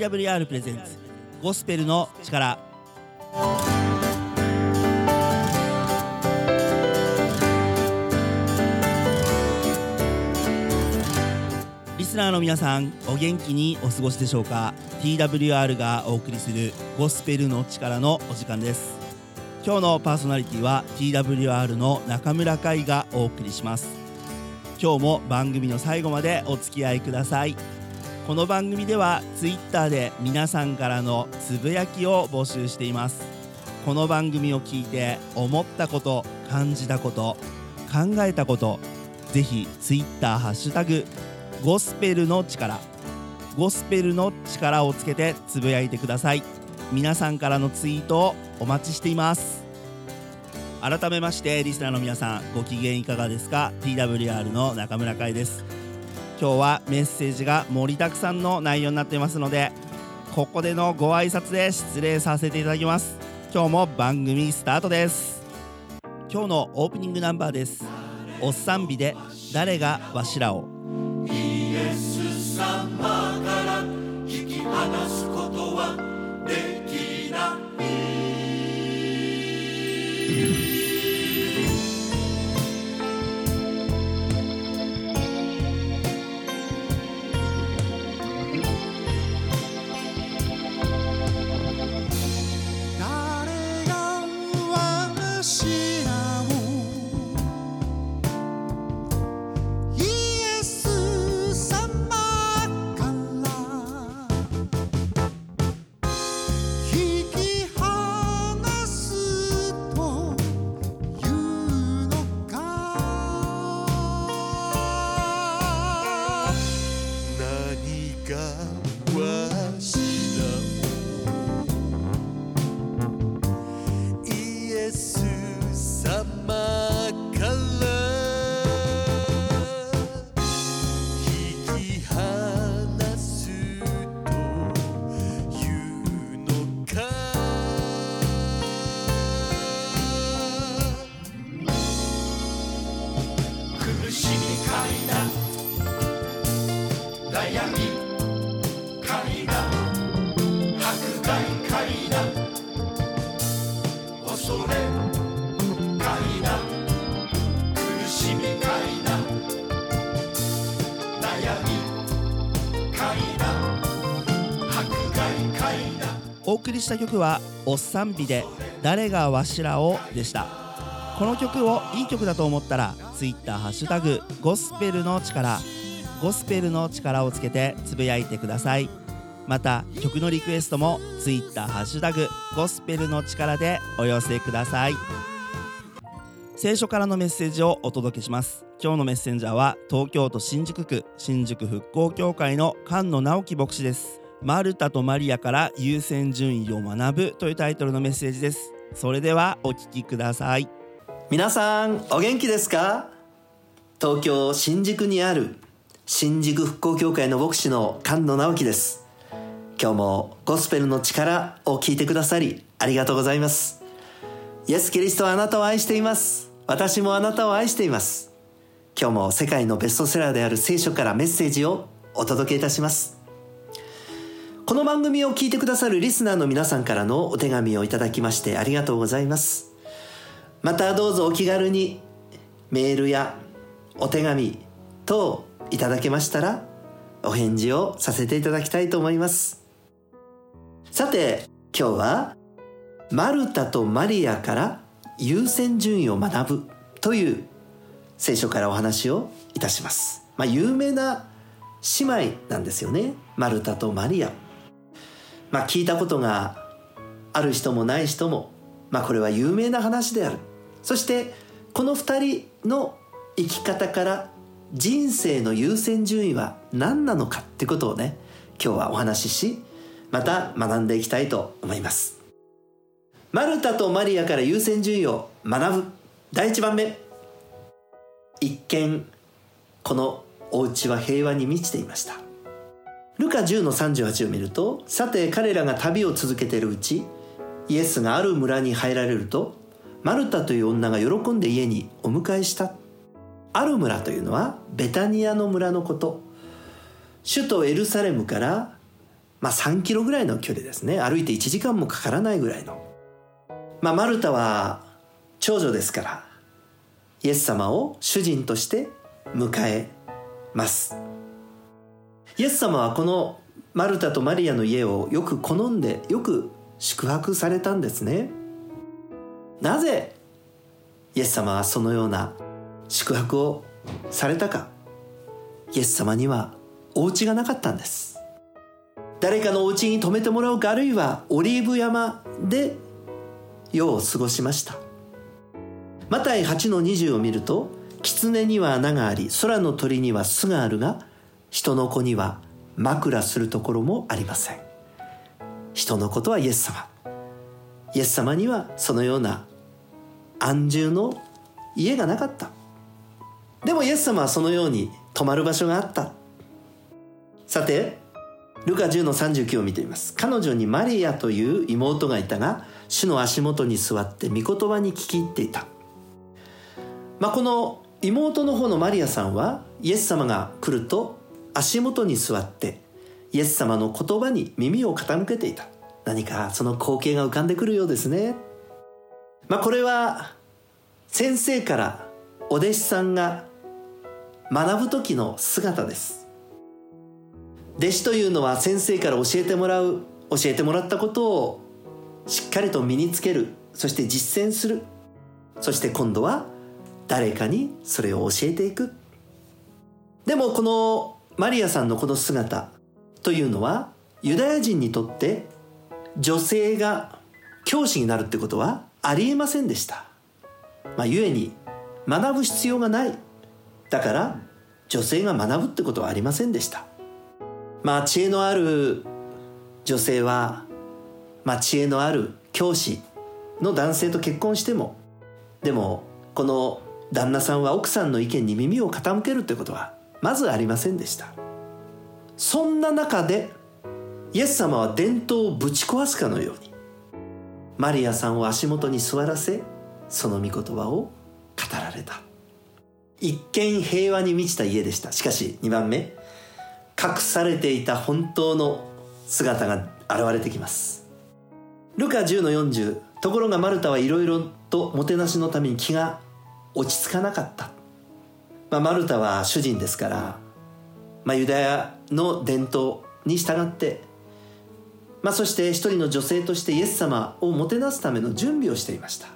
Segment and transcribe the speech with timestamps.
[0.00, 0.96] TWR プレゼンツ。
[1.42, 2.58] ゴスペルの力。
[11.98, 14.72] リスナーの皆さんお元気にお過ごしでしょうか
[15.02, 18.94] ？TWR がお送りするゴスペルの力のお時間です。
[19.66, 23.86] 今日のパーソナリティは TWR の中村海がお送りします。
[24.82, 27.54] 今日も番組の最後までお付き合いください。
[28.30, 33.26] この番組では Twitter で皆さんからのつぶやきを募集しています。
[33.84, 37.36] この番組を聞いて思ったこと感じたこと
[37.92, 38.78] 考えたこと
[39.32, 41.04] ぜひ Twitter ハッシュタグ
[41.64, 42.78] ゴスペルの力
[43.56, 46.44] ゴスペルの力をつけてつぶやいてください。
[46.92, 49.64] 皆さんからのツイートをお待ちしています。
[50.80, 55.79] 改めましてリスナーの皆さんご機嫌いかがですか？TWR の中村海です。
[56.40, 59.72] 今日はメッセージが盛りだくさんの内容になっていますので
[60.34, 63.18] ここでのご挨拶で失礼させていただきます。
[63.52, 65.42] 今日も番組スタートです。
[66.30, 67.84] 今日のオープニングナンバーです。
[68.40, 69.14] おっさんびで
[69.52, 70.79] 誰がわしらを。
[166.50, 168.44] お送りした曲は「おっさんびで
[168.82, 170.48] 誰がわしらを」でした。
[171.16, 175.60] この曲をいい曲だと思ったら Twitter ハッシュタグゴスペルの力
[176.20, 178.90] ゴスペルの力をつけてつぶやいてください。
[179.46, 184.94] また曲のリクエストも Twitter ハッシュタグゴスペルの力でお寄せください。
[186.56, 188.64] 聖書からのメッセージをお届けします。
[188.82, 194.19] 今日のメッセンジャーは東京都新宿区新宿復興協会の菅野直樹牧師です。
[194.42, 198.72] マルタとマリアから優先順位を学ぶというタイトルのメッセージです。
[198.94, 200.66] それではお聞きください。
[201.30, 203.10] 皆さんお元気ですか？
[204.00, 205.56] 東京新宿にある
[206.06, 209.06] 新宿復興協会の牧師の菅野直樹です。
[209.78, 213.82] 今日もゴスペルの力を聞いてくださりありがとうございます。
[214.66, 216.50] イエス・キリストはあなたを愛しています。
[216.66, 218.32] 私もあなたを愛しています。
[218.98, 223.19] 今日も世界のベストセラーである聖書からメッセージをお届けいたします。
[224.70, 229.72] この番組を聞いてくださるリスナーの皆さんからのお手紙をいただきましてありがとうございます。
[230.62, 232.00] またどうぞお気軽に
[232.70, 233.34] メールや
[233.98, 234.60] お手紙
[235.06, 236.62] 等いただけましたら
[237.24, 239.66] お返事をさせていただきたいと思います。
[240.92, 242.36] さて今日は
[243.10, 244.82] マルタとマリアから
[245.18, 246.70] 優先順位を学ぶ
[247.00, 247.44] という
[248.18, 250.28] 聖書からお話をいたします。
[250.36, 251.26] まあ有名な
[251.98, 253.14] 姉妹なんですよね。
[253.34, 254.30] マルタとマリア。
[255.50, 256.68] まあ聞いたことが
[257.32, 258.50] ある人もない人も
[258.90, 260.38] まあこれは有名な話である。
[260.82, 261.34] そして
[261.72, 262.96] この二人の
[263.36, 264.30] 生き方から
[264.72, 268.16] 人生の優先順位は何なのかってことをね
[268.62, 269.62] 今日はお話しし
[270.10, 272.20] また学んでいきたいと思います。
[273.32, 275.84] マルタとマリアから優先順位を学ぶ。
[276.32, 276.98] 第一番目。
[278.40, 279.06] 一見
[279.82, 282.29] このお家は平和に満ちていました。
[283.20, 287.04] ルカ10の38を見るとさて彼らが旅を続けているうち
[287.68, 289.60] イエスがある村に入られると
[290.02, 292.72] マルタという女が喜んで家にお迎えした。
[293.52, 296.22] ある村というのはベタニアの村のこと。
[297.22, 298.78] 首都エルサレムから
[299.40, 301.00] まあ3キロぐらいの距離ですね。
[301.00, 302.82] 歩いて1時間もかからないぐらいの。
[303.82, 304.86] まあマルタは
[305.38, 306.24] 長女ですから
[307.22, 308.88] イエス様を主人として
[309.34, 309.90] 迎え
[310.54, 311.09] ます。
[312.40, 313.38] イエス様はこの
[313.74, 318.30] マルタとマリアの家をよく好んでよく宿泊されたんですね。
[319.60, 320.14] なぜ
[321.14, 322.32] イエス様はそのような
[322.88, 323.64] 宿泊を
[324.10, 324.68] されたか。
[325.74, 326.54] イエス様には
[326.94, 328.18] お家がなかったんです。
[329.20, 332.74] 誰かのお家に泊めてもらうかあるいはオリーブ山で
[333.70, 334.78] 夜を過ごしました。
[336.08, 337.68] マタイ8の20を見ると
[338.00, 341.09] 狐には穴があり空の鳥には巣があるが
[341.50, 342.40] 人の子には
[342.76, 344.60] 枕するところもありません。
[345.74, 346.88] 人のことはイエス様。
[347.94, 349.46] イエス様にはそのような
[350.38, 351.20] 安住の
[351.76, 352.50] 家がなかった。
[353.64, 356.12] でもイエス様はそのように泊まる場所があった。
[357.46, 357.98] さて
[358.66, 360.14] ルカ10の39を見てみます。
[360.14, 365.66] 彼女にマリアという妹がいたが主の足元に座って御言葉に聞き入っていた。
[367.18, 371.19] まあこの妹の方のマリアさんはイエス様が来ると
[371.54, 372.80] 足元に座って
[373.32, 375.68] イエス様の言葉に耳を傾けていた。
[376.04, 378.34] 何かその光景が浮かんでくるようですね。
[379.48, 380.34] まあこれは
[381.08, 382.08] 先生から
[382.48, 383.44] お弟子さんが
[384.50, 386.26] 学ぶ時の姿です。
[387.78, 391.60] 弟子というのは先生から教えてもらう教えてもらったことを
[392.26, 393.48] しっかりと身につける。
[393.72, 394.82] そして実践する。
[395.60, 396.46] そして今度は
[397.06, 398.92] 誰かにそれを教えていく。
[400.26, 402.70] でもこのマリアさんのこの姿
[403.22, 403.92] というのは
[404.22, 405.46] ユダヤ人にとって
[406.18, 407.18] 女性が
[407.64, 410.04] 教師になるってことはありえませんでした。
[410.96, 411.52] まあ、故に
[412.08, 413.18] 学ぶ必要がない。
[413.90, 414.40] だから
[414.88, 416.86] 女性が学ぶってことはありませんでした。
[417.82, 419.04] まあ知恵のある
[419.84, 420.64] 女性は、
[421.44, 423.00] まあ、知恵のある教師
[423.60, 424.96] の男性と結婚しても
[425.62, 426.04] でも
[426.34, 431.28] この旦那さんは奥さんの意見に耳を傾けるってことはまずありませんでした。
[432.36, 433.50] そんな中で
[434.32, 436.72] イエス様は伝統をぶち壊すかのように
[437.78, 439.62] マリアさんを足元に座らせ
[440.08, 441.10] その御言葉を語
[441.72, 442.20] られた。
[443.20, 445.12] 一見平和に満ちた家でした。
[445.12, 446.14] しかし2番目
[447.02, 448.88] 隠されていた本当の
[449.26, 451.06] 姿が現れてきます。
[451.96, 456.20] ルカ10の40ところがマルタはいろいろともてなしのために気が
[456.74, 457.70] 落ち着かなかった、
[458.70, 460.38] まあ、マルタは主人ですから、
[461.24, 464.08] まあ、ユダヤの伝統に従って
[465.22, 469.28] まあ、そして一人の女性としてイエス様をもてなすための準備をしていました。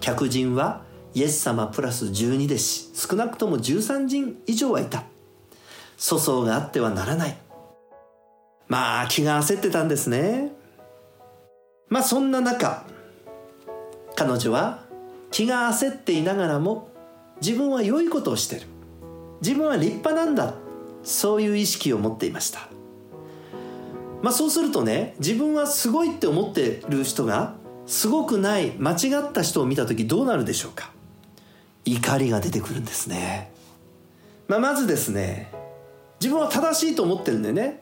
[0.00, 0.82] 客人は
[1.14, 5.04] イエス様プラス12弟子少なくとも13人以上はいた。
[5.98, 7.36] 粗相があってはならない。
[8.66, 10.52] まあ気が焦ってたんですね。
[11.88, 12.84] まあそんな中
[14.14, 14.84] 彼女は
[15.30, 16.88] 気が焦っていながらも
[17.40, 18.62] 自分は良いことをしてる。
[19.40, 20.54] 自分は立派なんだ。
[21.04, 22.68] そういう意識を持っていました。
[24.22, 27.54] まあそうするとね自分はすごいって思ってる人が
[27.86, 30.90] すごくない間違った人を見た時どうなるでしょうか。
[31.84, 33.50] 怒りが出てくるんですね、
[34.46, 35.50] まあ、まずですね
[36.20, 37.80] 自分は正しいと思ってるんでね。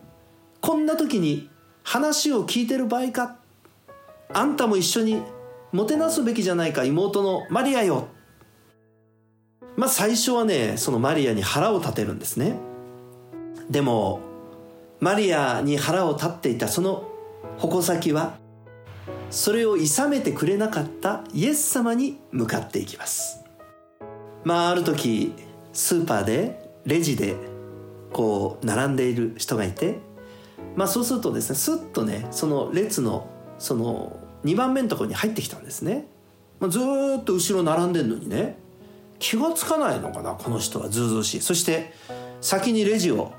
[0.60, 1.48] こんな時に
[1.82, 3.38] 話を聞いてる場合か。
[4.32, 5.22] あんたも一緒に
[5.72, 8.08] もてなすべきじゃないか妹のマリアよ。
[9.76, 12.56] まあ最初はねそのマリアに腹を立てるんですね。
[13.70, 14.20] でも
[15.00, 17.08] マリアに腹を立っていたその
[17.58, 18.38] 矛先は
[19.30, 23.44] それを諌めてくれなかったイエス様に向かっていきます。
[24.44, 25.34] まあある時
[25.72, 27.36] スーパーでレジで
[28.12, 29.98] こう並んでいる人がいて
[30.76, 33.28] まあそうするとですねスッとねその列の
[33.58, 36.06] その2番目のところに入ってきたんですね、
[36.60, 38.58] まあ、ずっと後ろ並んでるのにね。
[39.18, 41.40] 気が付かないのかなこの人はずうずうしい。
[41.40, 41.92] そして
[42.40, 43.32] 先にレジを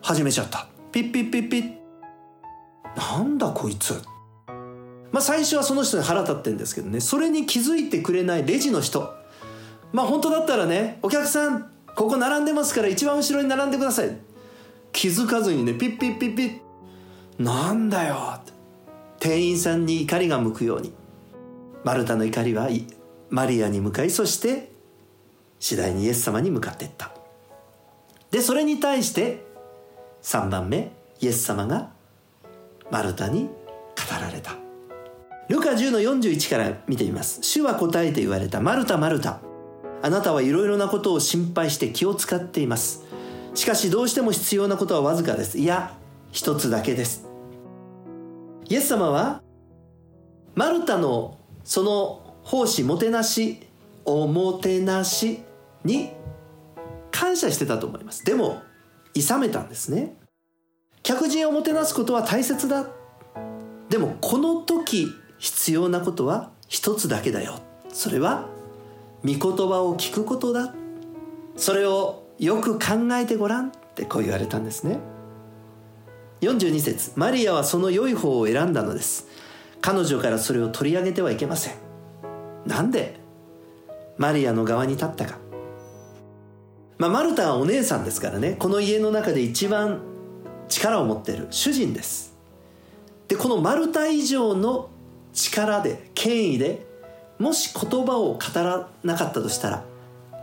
[0.00, 0.66] 始めちゃった。
[0.92, 1.72] ピッピッピッピッ。
[2.96, 4.02] なんだこいつ。
[5.12, 7.00] まあ最初はその人に腹立ってるんですけどね。
[7.00, 9.14] それに気づいてくれないレジの人。
[9.92, 14.16] まあ本当だったらねお客さんここ並んでますから一番後ろに並んでください。
[14.92, 16.58] 気づかずにねピッピッピッピッ。
[17.38, 18.40] なんだよ。
[19.20, 20.92] 店員さんに怒りが向くように。
[21.84, 22.68] マルタの怒りは
[23.30, 24.72] マリアに向かいそして
[25.60, 27.10] 次第にイエス様に向かっていった。
[28.30, 29.44] でそれに対して
[30.22, 31.90] 3番目イエス様が
[32.90, 33.50] マルタに語
[34.20, 34.56] られた。
[35.48, 37.42] ルカ10の41から見てみます。
[37.42, 38.60] 主は答えて言われた。
[38.60, 39.40] マルタマルタ。
[40.02, 43.04] あなたはいろいろなことを心配して気を使っています。
[43.54, 45.58] しかしどうしても必要なことはわずかです。
[45.58, 45.96] いや
[46.32, 47.26] 一つだけです。
[48.68, 49.42] イエス様は
[50.54, 53.66] マルタのその奉仕もてなし
[54.04, 55.42] おもてなし
[55.88, 56.12] に
[57.10, 58.24] 感謝してたと思います。
[58.24, 58.62] でも
[59.14, 60.16] 諌めたんですね。
[61.02, 62.86] 客人をもてなすことは大切だ。
[63.88, 67.58] でもこの時必要なことは一つだけだよ。
[67.92, 68.46] それは
[69.24, 70.74] 御言葉を聞くことだ。
[71.56, 73.68] それをよく考えてごらん。
[73.68, 75.00] ってこう言われたんですね。
[76.40, 79.26] 42節マリアはその良い方を選んだのです。
[79.80, 81.74] 彼女からそれを取り上げてはいけません。
[82.64, 83.18] なんで
[84.18, 85.47] マリアの側に立ったか。
[86.98, 90.02] まあ、マルタはお姉さんですからねこの家の中で一番
[90.68, 92.36] 力を持っている主人です。
[93.28, 94.90] でこのマルタ以上の
[95.32, 96.86] 力で権威で
[97.38, 99.84] もし言葉を語らなかったとしたら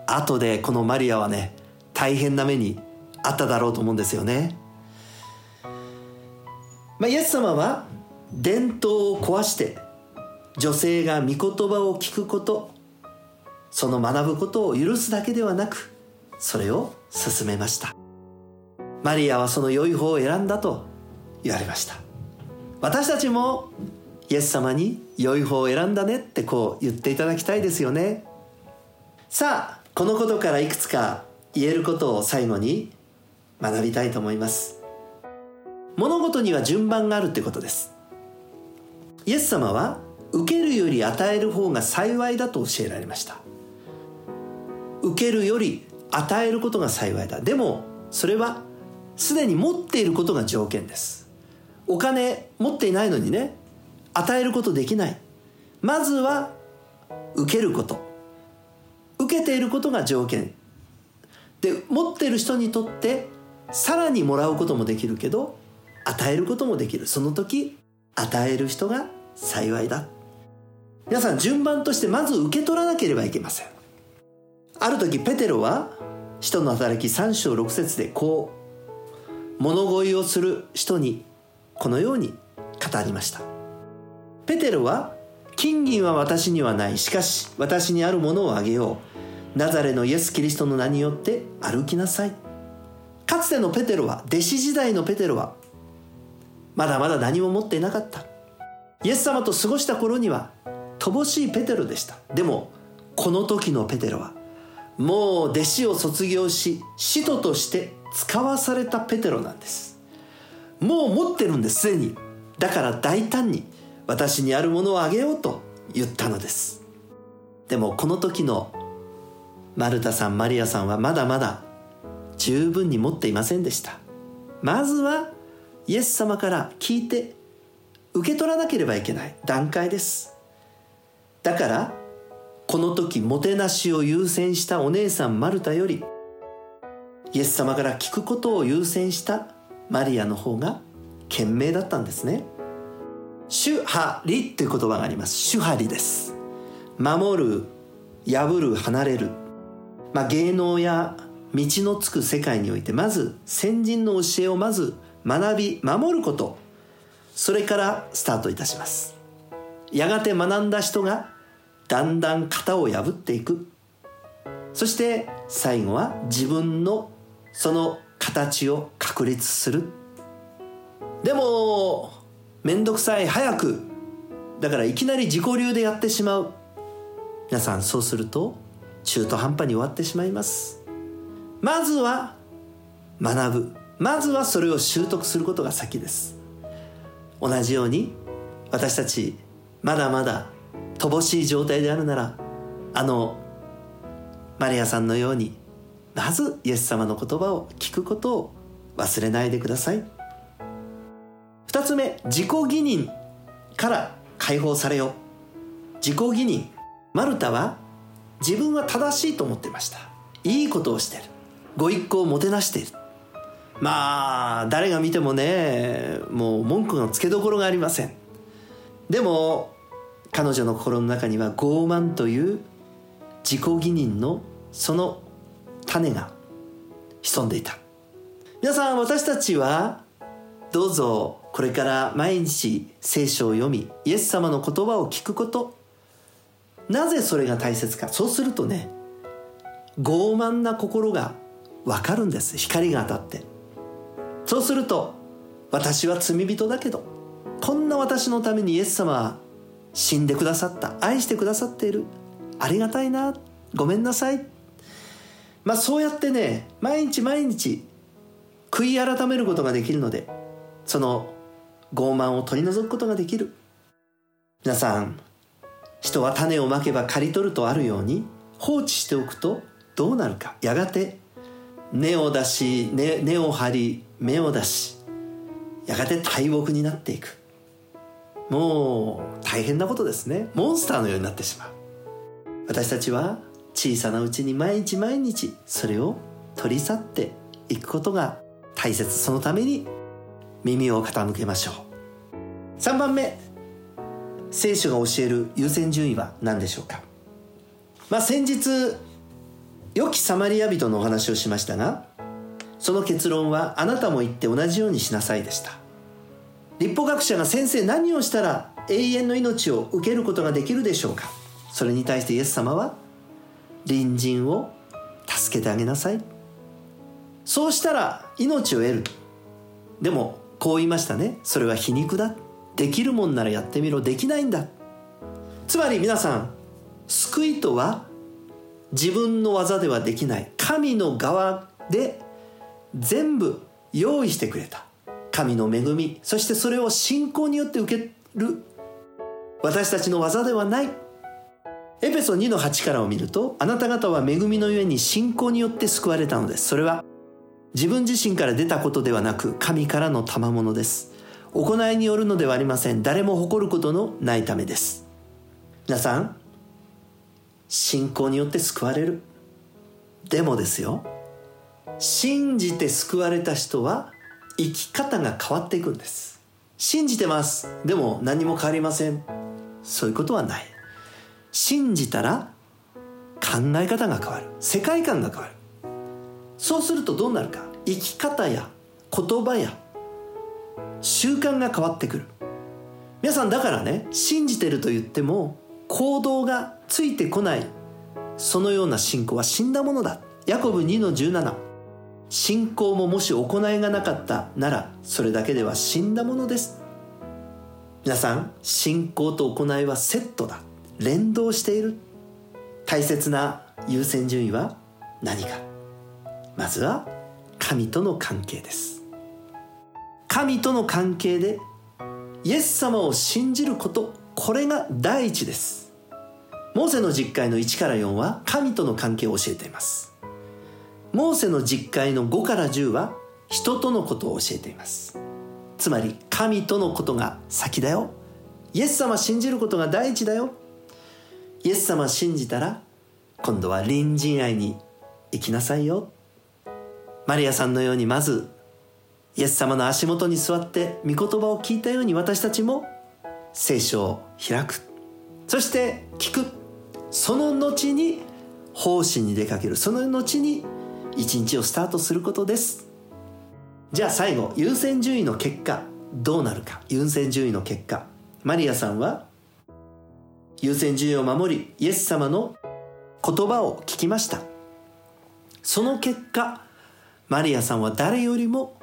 [0.07, 1.55] 後でこのマリアはね
[1.93, 2.79] 大変な目に
[3.24, 4.55] あっただろうと思うんですよね、
[7.00, 7.85] まあ、イエス様は
[8.31, 9.77] 伝統を壊して
[10.57, 12.71] 女性が御言葉を聞くこと
[13.71, 15.95] その学ぶことを許すだけではなく
[16.46, 17.96] それを進めました。
[19.02, 20.86] マリアはその良い方を選んだと
[21.42, 21.96] 言われました。
[22.82, 23.72] 私たちも
[24.30, 28.25] イエス様に良い方を選んだねってこう言っていただきたいですよね。
[29.28, 31.24] さあこのことからいくつか
[31.56, 32.92] 言えることを最後に
[33.60, 34.84] 学びたいと思います。
[35.96, 37.92] 物事には順番があるってことです。
[39.25, 39.98] イエス様は
[40.32, 43.38] 受けるより与える方が幸いだと教えられました。
[45.02, 47.41] 受けるより与えることが幸いだ。
[47.41, 48.62] でもそれは
[49.17, 51.29] すでに持っていることが条件です。
[51.88, 53.53] お金持っていないのにね
[54.13, 55.19] 与えることできない。
[55.81, 56.51] まずは
[57.36, 58.00] 受けること。
[59.19, 60.53] 受けていることが条件。
[61.60, 63.27] で持っている人にとって
[63.72, 65.57] さらにもらうこともできるけど
[66.05, 67.07] 与えることもできる。
[67.07, 67.77] その時
[68.15, 70.07] 与える人が幸いだ。
[71.07, 73.75] 皆さん順番としてまず受け取らなければいけません。
[74.79, 75.89] ある時ペテロは
[76.41, 78.51] 使徒の働き3章6節でこ
[79.60, 81.25] う物乞いをする人に
[81.74, 83.41] このように語りました。
[84.46, 85.15] ペテロは
[85.55, 88.98] 金銀は私にはないしかし私にあるものをあげよ
[89.55, 89.58] う。
[89.58, 92.34] ナザレのイエス・キリストの名によって歩きなさい。
[93.25, 95.55] かつてのペテロは弟子時代のペテロは
[96.75, 98.25] まだまだ何も持っていなかった。
[99.03, 100.51] イエス様と過ごした頃には
[101.00, 102.17] 乏しいペテロでした。
[102.34, 102.72] でも
[103.15, 104.34] この時のペテロは
[104.98, 110.00] もう弟子を卒業し使徒として使わされたペテロなんです。
[110.80, 111.82] もう持ってるんです。
[111.82, 112.16] すでに。
[112.60, 113.66] だから大胆に
[114.08, 115.62] 私にあるものをあげようと
[115.94, 116.82] 言ったのです。
[117.68, 118.72] でもこの時の
[119.75, 121.64] マルタさんマリアさんはまだまだ
[122.38, 124.00] 十分に持っていませんでした。
[124.62, 125.32] まずは
[125.88, 127.36] イエス様から聞いて
[128.14, 130.34] 受け取らなければいけない段階です。
[131.44, 131.94] だから
[132.67, 136.03] この時もてなしを優先したお姉さんマルタより
[137.36, 139.48] イエス様から聞くことを優先した
[139.89, 140.81] マリアの方が
[141.29, 142.43] 賢明だったんですね。
[143.50, 145.36] 主張りという言葉があります。
[145.36, 146.34] 主張りです。
[146.98, 147.65] 守る
[148.25, 149.31] 破る離れる、
[150.13, 151.17] まあ、芸能や
[151.53, 154.95] 道のつく世界においてまず先人の教えをまず
[155.25, 156.57] 学び守ること。
[157.36, 159.15] それからスタートいたします。
[159.91, 161.35] やがて学んだ人が
[161.88, 163.68] だんだん型を破っていく。
[164.74, 167.10] そして最後は自分の
[167.54, 169.84] その形を確立する。
[171.24, 172.12] でも
[172.63, 173.82] 面倒くさい早く。
[174.60, 176.54] だからいきなり自己流でやってしまう。
[177.50, 178.56] 皆さんそうすると
[179.04, 180.84] 中途半端に終わってしまいます。
[181.62, 182.36] まずは
[183.22, 183.75] 学ぶ。
[183.98, 186.38] まずはそれを習得することが先です。
[187.39, 188.13] 同じように
[188.72, 189.38] 私たち
[189.82, 190.48] まだまだ
[190.98, 192.38] 乏しい状態であるなら
[192.94, 193.38] あの
[194.60, 195.58] マリアさんのように
[196.14, 198.54] まずイエス様の言葉を聞くことを
[198.98, 200.04] 忘れないでください。
[201.68, 203.10] 二つ目自己義認
[203.75, 205.14] から解放されよ
[205.96, 206.68] 自己義認
[207.14, 207.78] マルタは
[208.40, 210.00] 自分は正しいと思ってました。
[210.46, 211.24] いいことをしてる。
[211.75, 212.94] ご一行をもてなしている。
[213.82, 218.14] まあ誰が見てもねもう文句のつけどころがありません。
[219.10, 219.75] でも
[220.36, 222.60] 彼女の心の中には傲慢という
[223.50, 224.42] 自己義認の
[224.74, 225.22] その
[225.86, 226.30] 種が
[227.22, 227.77] 潜んでいた。
[228.62, 230.01] 皆さん私たちは
[230.74, 235.77] どうぞこれから毎日聖書を読みイエス様の言葉を聞くこと
[236.89, 238.10] なぜそれが大切か。
[238.10, 238.89] そうするとね
[240.01, 241.32] 傲慢な心が
[241.86, 242.58] わかるんです。
[242.58, 243.44] 光が当たって。
[244.46, 245.13] そうすると
[245.72, 247.06] 私は罪人だけど
[247.62, 249.45] こんな私のためにイエス様は
[249.96, 252.04] 死んでくださった愛してくださっている。
[252.60, 253.34] ありがたいな。
[253.74, 254.46] ごめんなさい。
[255.64, 257.84] まあそうやってね毎日毎日
[258.70, 260.28] 悔い改めることができるので
[260.86, 261.34] その
[261.94, 263.54] 傲慢を取り除くことができる。
[264.64, 265.18] 皆さん
[266.02, 268.25] 人は種をまけば刈り取るとあるように
[268.60, 269.64] 放置しておくと
[269.96, 270.58] どうなるか。
[270.62, 271.18] やがて
[271.94, 274.98] 根を出し根根を張り芽を出し
[275.86, 277.45] やがて大木になっていく。
[278.50, 280.50] もう大変なことですね。
[280.54, 281.70] モンスターのようになってしまう。
[282.68, 283.40] 私たちは
[283.74, 286.16] 小さなうちに毎日毎日それを
[286.56, 287.32] 取り去って
[287.70, 288.40] いくことが
[288.75, 289.12] 大切。
[289.12, 289.88] そのために
[290.64, 291.75] 耳を傾けましょう。
[292.80, 293.40] 3番目。
[294.52, 297.02] 聖書が教える優先順位は何でしょうか？
[298.10, 298.96] まあ先日
[299.96, 302.06] 良きサマリア人のお話をしましたが
[302.80, 305.72] その結論はあなたも言って同じようにしなさいでした。
[306.79, 311.29] 立法学者が先生何をしたら永遠の命を受けることができるでしょうか？
[311.72, 312.96] それに対してイエス様は
[313.88, 314.72] 隣人を
[315.27, 316.22] 助けてあげなさい。
[317.46, 319.03] そうしたら命を得る。
[320.01, 321.38] でもこう言いましたね。
[321.44, 322.36] それは皮肉だ。
[322.75, 324.01] できるもんならやってみろ。
[324.01, 324.65] できないんだ。
[325.67, 326.50] つまり皆さん
[327.08, 328.05] 救いとは
[328.91, 330.51] 自分の技ではできない。
[330.58, 332.20] 神の側で
[332.98, 333.62] 全部
[333.94, 334.85] 用意してくれた。
[335.36, 338.63] 神の恵みそしてそれを信仰によって受ける
[339.62, 340.89] 私たちの技ではない。
[342.01, 346.70] エペソ2の8からを見るとあなた方は恵みのゆえに信仰によって救われたのです。
[346.70, 347.04] それは
[347.74, 351.12] 自分自身から出たことではなく神からの賜物です。
[351.51, 353.04] 行いによるのではありません。
[353.04, 355.06] 誰も誇ることのないためです。
[355.88, 356.38] 皆さん
[357.68, 359.22] 信仰によって救われる。
[360.30, 361.04] でもですよ
[362.00, 364.14] 信じて救われた人は
[364.57, 366.41] 生き方が変わっていくんです。
[366.77, 367.68] 信じてます。
[367.85, 369.24] でも何も変わりません。
[369.83, 370.65] そういうことはない。
[371.51, 372.51] 信じたら
[373.35, 374.46] 考え方が変わる。
[374.59, 375.51] 世界観が変わる。
[376.57, 377.65] そうするとどうなるか。
[377.85, 378.70] 生き方や
[379.11, 379.77] 言葉や
[381.01, 382.25] 習慣が変わってくる。
[383.22, 387.65] 皆さんだからね信じてると言っても行動がついてこない。
[388.37, 390.22] そのような信仰は死んだものだ。
[390.46, 391.65] ヤコブ2の17
[392.35, 396.81] 信仰ももし行いがなかったならそれだけでは死んだものです。
[398.03, 400.59] 皆さん信仰と行いはセットだ。
[401.00, 401.95] 連動している。
[402.85, 404.75] 大切な優先順位は
[405.21, 405.51] 何か。
[406.57, 407.07] まずは
[407.57, 409.01] 神との関係です。
[410.27, 411.57] 神との関係で
[412.43, 415.93] イエス様を信じることこれが第一です。
[416.75, 420.15] モーセの実会の1から4は神との関係を教えています。
[421.16, 423.14] モーセの実会の5から10は
[423.48, 425.18] 人とのことを教えています。
[425.78, 428.10] つまり神とのことが先だよ。
[428.74, 430.51] イエス様信じることが第一だよ。
[431.64, 432.82] イエス様信じたら
[433.42, 434.75] 今度は隣人愛に
[435.32, 436.12] 生きなさいよ。
[437.25, 438.50] マリアさんのようにまず
[439.38, 442.86] イエス様の足元に座って御言葉を聞いたように私たちも
[443.54, 444.82] 聖書を開く。
[445.48, 446.51] そして聞く。
[447.10, 448.20] その後に
[448.74, 449.78] 奉仕に出かける。
[449.78, 450.66] その後に
[451.16, 452.88] 一日をスタートすることです。
[453.92, 456.82] じゃあ最後優先順位の結果どうなるか？
[456.90, 458.06] 優先順位の結果。
[458.44, 459.25] マリアさんは
[460.62, 462.56] 優先順位を守りイエス様の
[463.24, 464.40] 言葉を聞きました。
[465.64, 466.64] その結果
[467.28, 468.80] マリアさんは誰よりも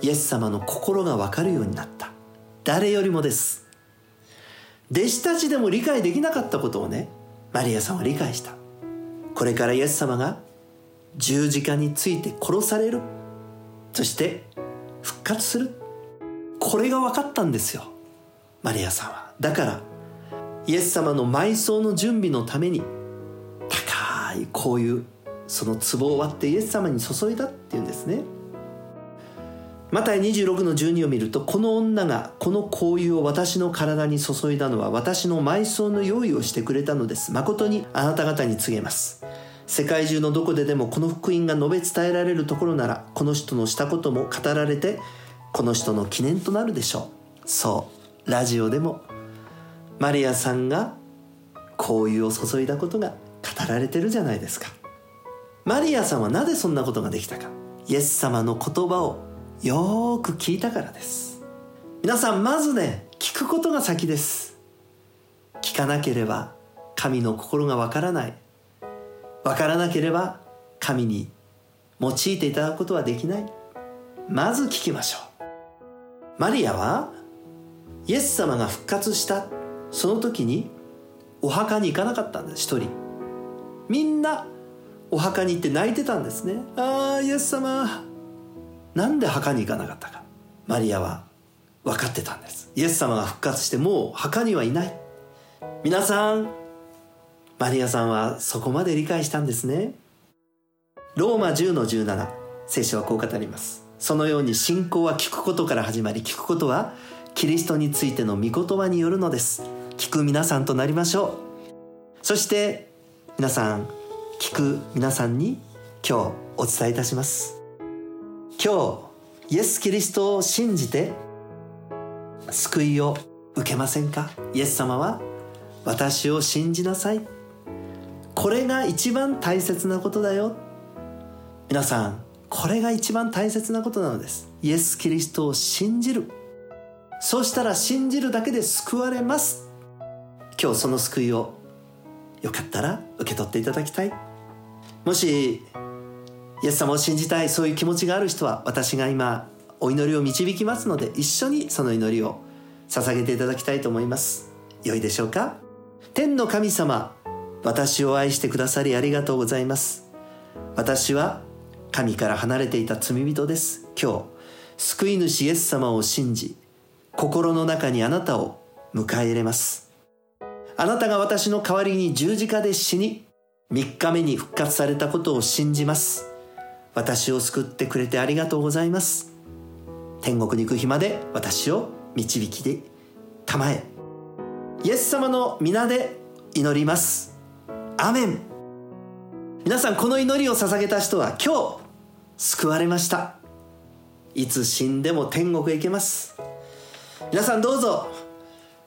[0.00, 2.10] イエス様の心が分かるようになった。
[2.64, 3.66] 誰よりもです。
[4.90, 7.08] 弟子たちでも理解できなかったことをね
[7.52, 8.52] マリアさんは理解した。
[9.34, 10.38] これからイエス様が
[11.16, 13.00] 十字架について殺される。
[13.92, 14.44] そして
[15.02, 15.70] 復活する。
[16.58, 17.84] これが分かったんですよ。
[18.62, 19.32] マリアさんは。
[19.40, 19.80] だから
[20.66, 22.82] イエス様の埋葬の準備のために
[23.68, 25.04] 高いこういう
[25.48, 28.22] その壺を割ってイエス様に注いだっていうんですね。
[29.90, 37.32] マタイ26の12を見るとこの女がこの香油を私の体に注いだのは私の埋葬の用意をしてくれたのです。
[37.32, 39.22] 誠にあなた方に告げます。
[39.72, 45.00] 世界中のどこででもこの福音が述べ伝えられるところならこの人のしたことも語られて
[45.50, 47.10] この人の記念となるでしょ
[47.42, 47.48] う。
[47.48, 47.88] そ
[48.26, 49.00] うラジオでも。
[49.98, 50.94] マリアさんが
[51.78, 53.16] 香油を注いだことが語
[53.66, 54.68] られてるじゃないですか。
[55.64, 57.48] マリアさんはなぜそんなことができたか。
[57.88, 59.24] イエス様の言葉を
[59.62, 61.40] よーく聞いたからです。
[62.02, 64.58] 皆さんまずね聞くことが先です。
[65.62, 66.52] 聞かなければ
[66.94, 68.34] 神の心がわからない。
[69.44, 70.40] わからなければ
[70.78, 71.30] 神に
[72.00, 73.52] 用いていただくことはできない。
[74.28, 76.40] まず聞きましょう。
[76.40, 77.12] マリアは
[78.06, 79.46] イエス様が復活した
[79.90, 80.70] その時に
[81.40, 82.62] お墓に行かなかったんです。
[82.62, 82.88] 一人。
[83.88, 84.46] みんな
[85.10, 86.62] お墓に行って泣いてたんですね。
[86.76, 88.04] ああイエス様。
[88.94, 90.22] なんで墓に行かなかったか。
[90.66, 91.24] マリアは
[91.84, 92.70] 分かってたんです。
[92.76, 94.96] イエス様が復活してもう墓にはいない。
[95.84, 96.61] 皆さん
[97.62, 99.94] マリアさんはそこまで理解したんですね。
[101.14, 102.28] ローマ10の17
[102.66, 103.86] 聖書はこう語ります。
[104.00, 106.92] そのように信仰は聞くことから始まり聞くことは
[107.36, 109.62] キリストについての御言葉によるのです。
[109.96, 111.38] 聞く皆さんとなりましょ
[112.20, 112.26] う。
[112.26, 112.90] そして
[113.38, 113.86] 皆さん
[114.40, 115.60] 聞く皆さんに
[116.04, 117.60] 今日お伝えいたします。
[118.60, 119.04] 今
[119.48, 121.12] 日イエス・キリストを信じて
[122.50, 123.16] 救いを
[123.54, 124.32] 受けませんか？
[124.52, 125.20] イエス様は
[125.84, 127.20] 私を信じなさい。
[128.34, 130.56] これが一番大切なことだよ。
[131.68, 134.48] 皆さんこれが一番大切なことなのです。
[134.62, 136.30] イエス・キリストを信じる。
[137.20, 139.68] そうしたら信じるだけで救われます。
[140.60, 141.54] 今日その救いを
[142.42, 144.12] よかったら受け取っていただきたい。
[145.04, 145.62] もし
[146.62, 149.48] イエス様を信じたいそういう気持ちがある人は私が今
[149.80, 152.40] お祈りを導きますので一緒にその祈りを
[152.88, 154.50] 捧げていただきたいと思います。
[154.84, 155.56] 良いでしょうか？
[156.14, 157.14] 天の神様
[157.64, 160.10] 私を愛してくださりありがとうございます。
[160.76, 161.42] 私は
[161.90, 163.88] 神から離れていた罪人です。
[164.00, 164.24] 今日
[164.78, 166.56] 救い主イエス様を信じ
[167.16, 168.60] 心の中にあなたを
[168.94, 169.92] 迎え入れます。
[170.76, 173.26] あなたが私の代わりに十字架で死に
[173.70, 176.26] 3日目に復活されたことを信じます。
[176.94, 179.32] 私を救ってくれてありがとうございます。
[180.20, 182.80] 天国に行く日まで私を導きで
[183.46, 183.84] たまえ。
[184.84, 186.16] イエス様の皆で
[186.54, 187.31] 祈ります。
[187.98, 188.40] アメン。
[189.64, 191.78] 皆さんこの祈りを捧げた人は今日
[192.36, 193.36] 救われました。
[194.34, 196.34] いつ死んでも天国へ行けます。
[197.30, 198.08] 皆さんどうぞ。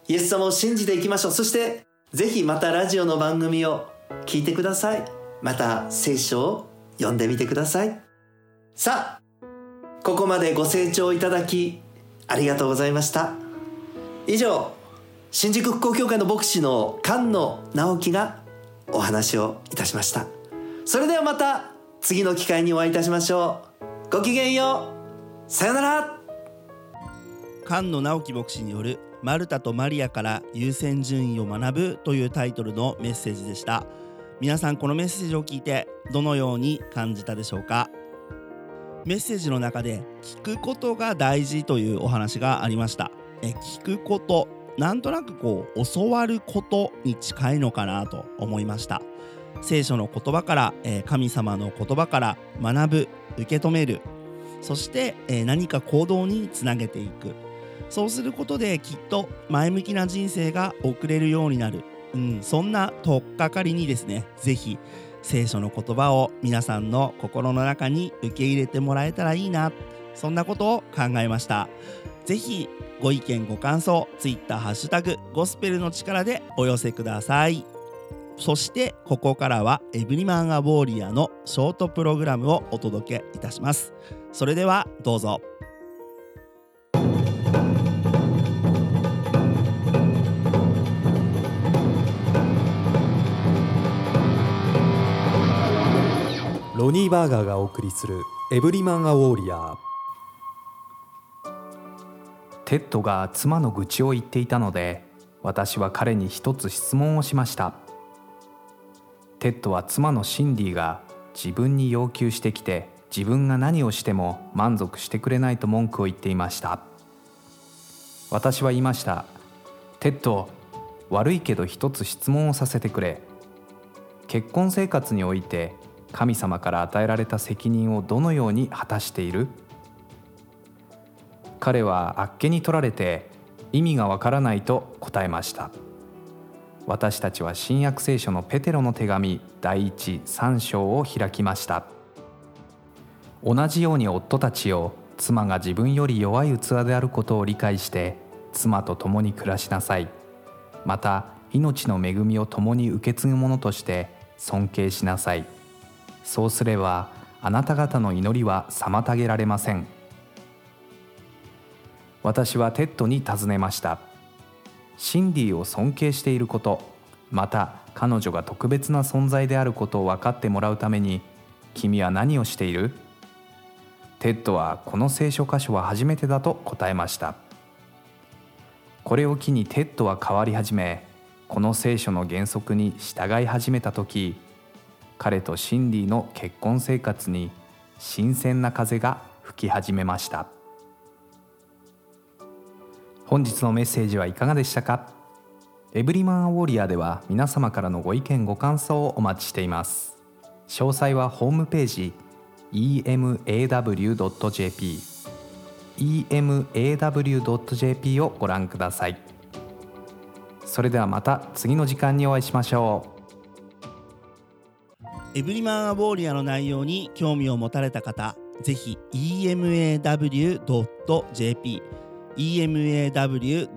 [0.07, 1.31] イエス様を信じていきましょう。
[1.31, 3.87] そしてぜひまたラジオの番組を
[4.25, 5.05] 聞いてください。
[5.41, 8.01] また聖書を読んでみてください。
[8.75, 9.21] さあ
[10.03, 11.81] ここまでご清聴いただき
[12.27, 13.33] ありがとうございました。
[14.27, 14.73] 以上
[15.31, 18.44] 新宿復興協会の牧師の菅野直樹が
[18.91, 20.27] お話をいたしました。
[20.85, 21.71] それではまた
[22.01, 24.09] 次の機会にお会いいたしましょう。
[24.11, 24.93] ごきげんよ
[25.47, 25.51] う。
[25.51, 26.19] さよなら。
[27.65, 33.85] 菅野直樹牧師によるマルタとマリアから優先順位を学ぶというタイトルのメッセージでした。
[34.39, 37.89] 皆さんこのメッセージを聞いてどのように感じたでしょうか。
[39.05, 43.11] メッセージの中で聞くことが大事というお話がありました。
[43.41, 49.01] え聞くことなんとなくこう教わることに近いのかなと思いました。
[49.61, 53.07] 聖書の言葉から、えー神様の言葉から学ぶ
[53.37, 54.01] 受け止める。
[54.61, 57.33] そして、えー何か行動につなげていく。
[57.89, 61.83] そうすることできっと前向きな人生が送れるようになる、
[62.13, 64.79] うん、そんな取っかかりにですねぜひ
[65.21, 69.71] 聖書の言葉を皆さんの心の中に受け入れてもらえたらいいな。
[70.13, 71.67] そんなことを考えました。
[72.25, 72.67] ぜひ
[73.01, 77.65] ご意見ご感想ツイッターハッシュタグゴスペルの力でお寄せください。
[78.37, 83.93] そしてここからはエブリマンアウォーリアのショートプログラムをお届けいたします。
[84.33, 85.39] それではどうぞ。
[96.75, 99.55] ロニー・バーガーがお送りする「エブリマン・ア・ウォーリア。
[99.55, 99.94] ー
[102.65, 105.03] テッドが妻の愚痴を言っていたので
[105.43, 107.73] 私は彼に一つ質問をしました。
[109.37, 111.01] テッドは妻のシンディが
[111.35, 116.79] 自分に要求してきて自分が何をしても満足してくれないと文句を言っていました。
[118.31, 119.25] 私は言いました。
[119.99, 120.49] テッド
[121.11, 123.21] 悪いけど一つ質問をさせてくれ。
[124.27, 125.75] 結婚生活において
[126.11, 129.47] 神様から与えられた責任をどのように果たしている？
[131.59, 133.29] 彼はあっけに取られて
[133.71, 135.71] 意味がわからないと答えました。
[136.87, 141.85] 私たちは新約聖書のペテロの手紙第一3章を開きました。
[143.43, 148.17] 同じように夫たちを妻が自分より弱い器であることを理解して
[148.53, 150.07] 妻と共に暮らしなさい。
[150.85, 155.45] また命の恵みを共に受け継ぐ者として尊敬しなさい。
[156.23, 157.09] そうすれば
[157.41, 159.87] あなた方の祈りは妨げられません。
[162.25, 163.99] 私はテッドに尋ねました。
[164.97, 166.81] シンディを尊敬していること
[167.29, 171.21] また彼女が特別な存在であることを分かってもらうために
[171.75, 172.95] 君は何をしている？
[174.17, 177.35] テッドはこの聖書箇所は初めてだと答えました。
[179.03, 181.05] これを機にテッドは変わり始め
[181.47, 184.35] この聖書の原則に従い始めた時
[185.19, 187.51] 彼とシンディの結婚生活に
[187.99, 190.47] 新鮮な風が吹き始めました。
[193.27, 195.09] 本日のメッセージはいかがでしたか？
[195.93, 200.15] エブリマンウォリアでは皆様からのご意見ご感想をお待ちしています。
[200.67, 202.13] 詳細はホームページ
[202.73, 203.39] emaw.jp
[206.29, 209.17] emaw.jp をご覧ください。
[210.65, 213.07] それではまた次の時間にお会いしましょ
[215.33, 215.37] う。
[215.37, 220.03] エブリマンアボーリアの内容に興味を持たれた方ぜひ emaw.jp
[222.37, 223.75] emaw.jp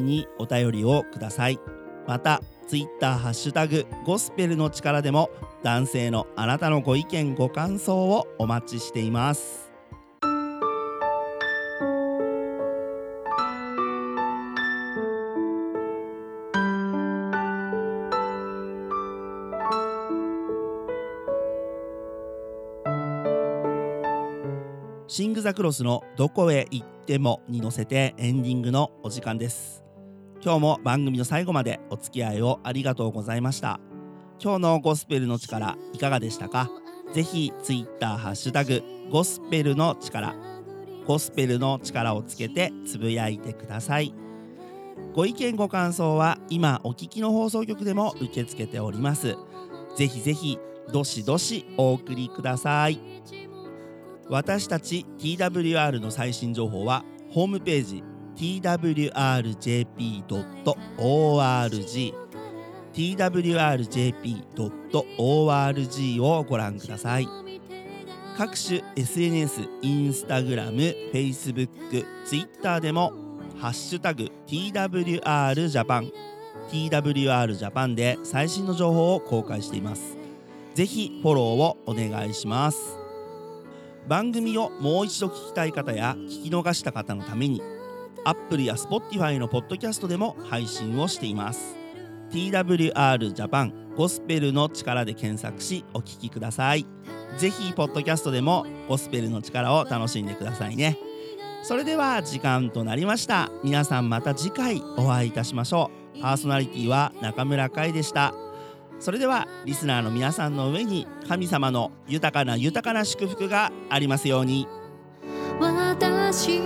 [0.00, 1.58] にお便りをください。
[2.06, 5.30] またツイッターハッシュタグゴスペルの力でも
[5.62, 9.70] 男性のあなたのご意見ご感想をお待ちしています。
[25.08, 29.82] シング・ザ・クロスの「どこへ行っても」に乗せてエンディングのお時間です。
[30.44, 33.80] 今日も番組の最後までお付き合いをありがとうございました。
[34.40, 36.70] 今日のゴスペルの力いかがでしたか？
[37.12, 40.36] ぜひツイッターハッシュタグゴスペルの力。
[41.04, 44.14] ゴスペルの力をつけてつぶやいてください。
[45.12, 49.36] ご意見ご感想は今お聞きの放送局でも受け付けております。
[49.96, 50.60] ぜひぜひ
[50.92, 53.00] どしどしお送りください。
[54.30, 58.04] 私たち TWR の最新情報はホームページ
[58.36, 59.10] twrjp.org
[62.92, 64.60] twrjp.org
[66.22, 67.28] をご覧ください。
[68.36, 71.68] 各種 SNS、インスタグラム、Facebook、
[72.24, 73.12] Twitter でも
[73.58, 76.10] ハッシュタグ TWRJAPAN
[76.70, 80.16] TWRJAPAN で最新の情報を公開しています。
[80.74, 82.99] ぜひフォローをお願いします。
[84.10, 87.62] 番組をもう一度聞きたい方や聞き逃した方のために
[88.24, 91.76] Apple や Spotify のポッドキャストでも配信をしています。
[92.32, 92.92] TWR
[93.32, 96.86] Japan ゴスペルの力で検索しお聞きください。
[97.38, 100.98] ぜひポッドキャストでもゴスペルの力を楽しんでくださいね。
[101.62, 103.48] それでは時間となりました。
[103.62, 106.20] 皆さんまた次回お会いいたしましょう。
[106.20, 108.34] パーソナリティは中村海でした。
[109.00, 114.68] それではリスナーの皆さんの上に神様の豊かな豊かな祝福がありますように。
[115.58, 116.60] 私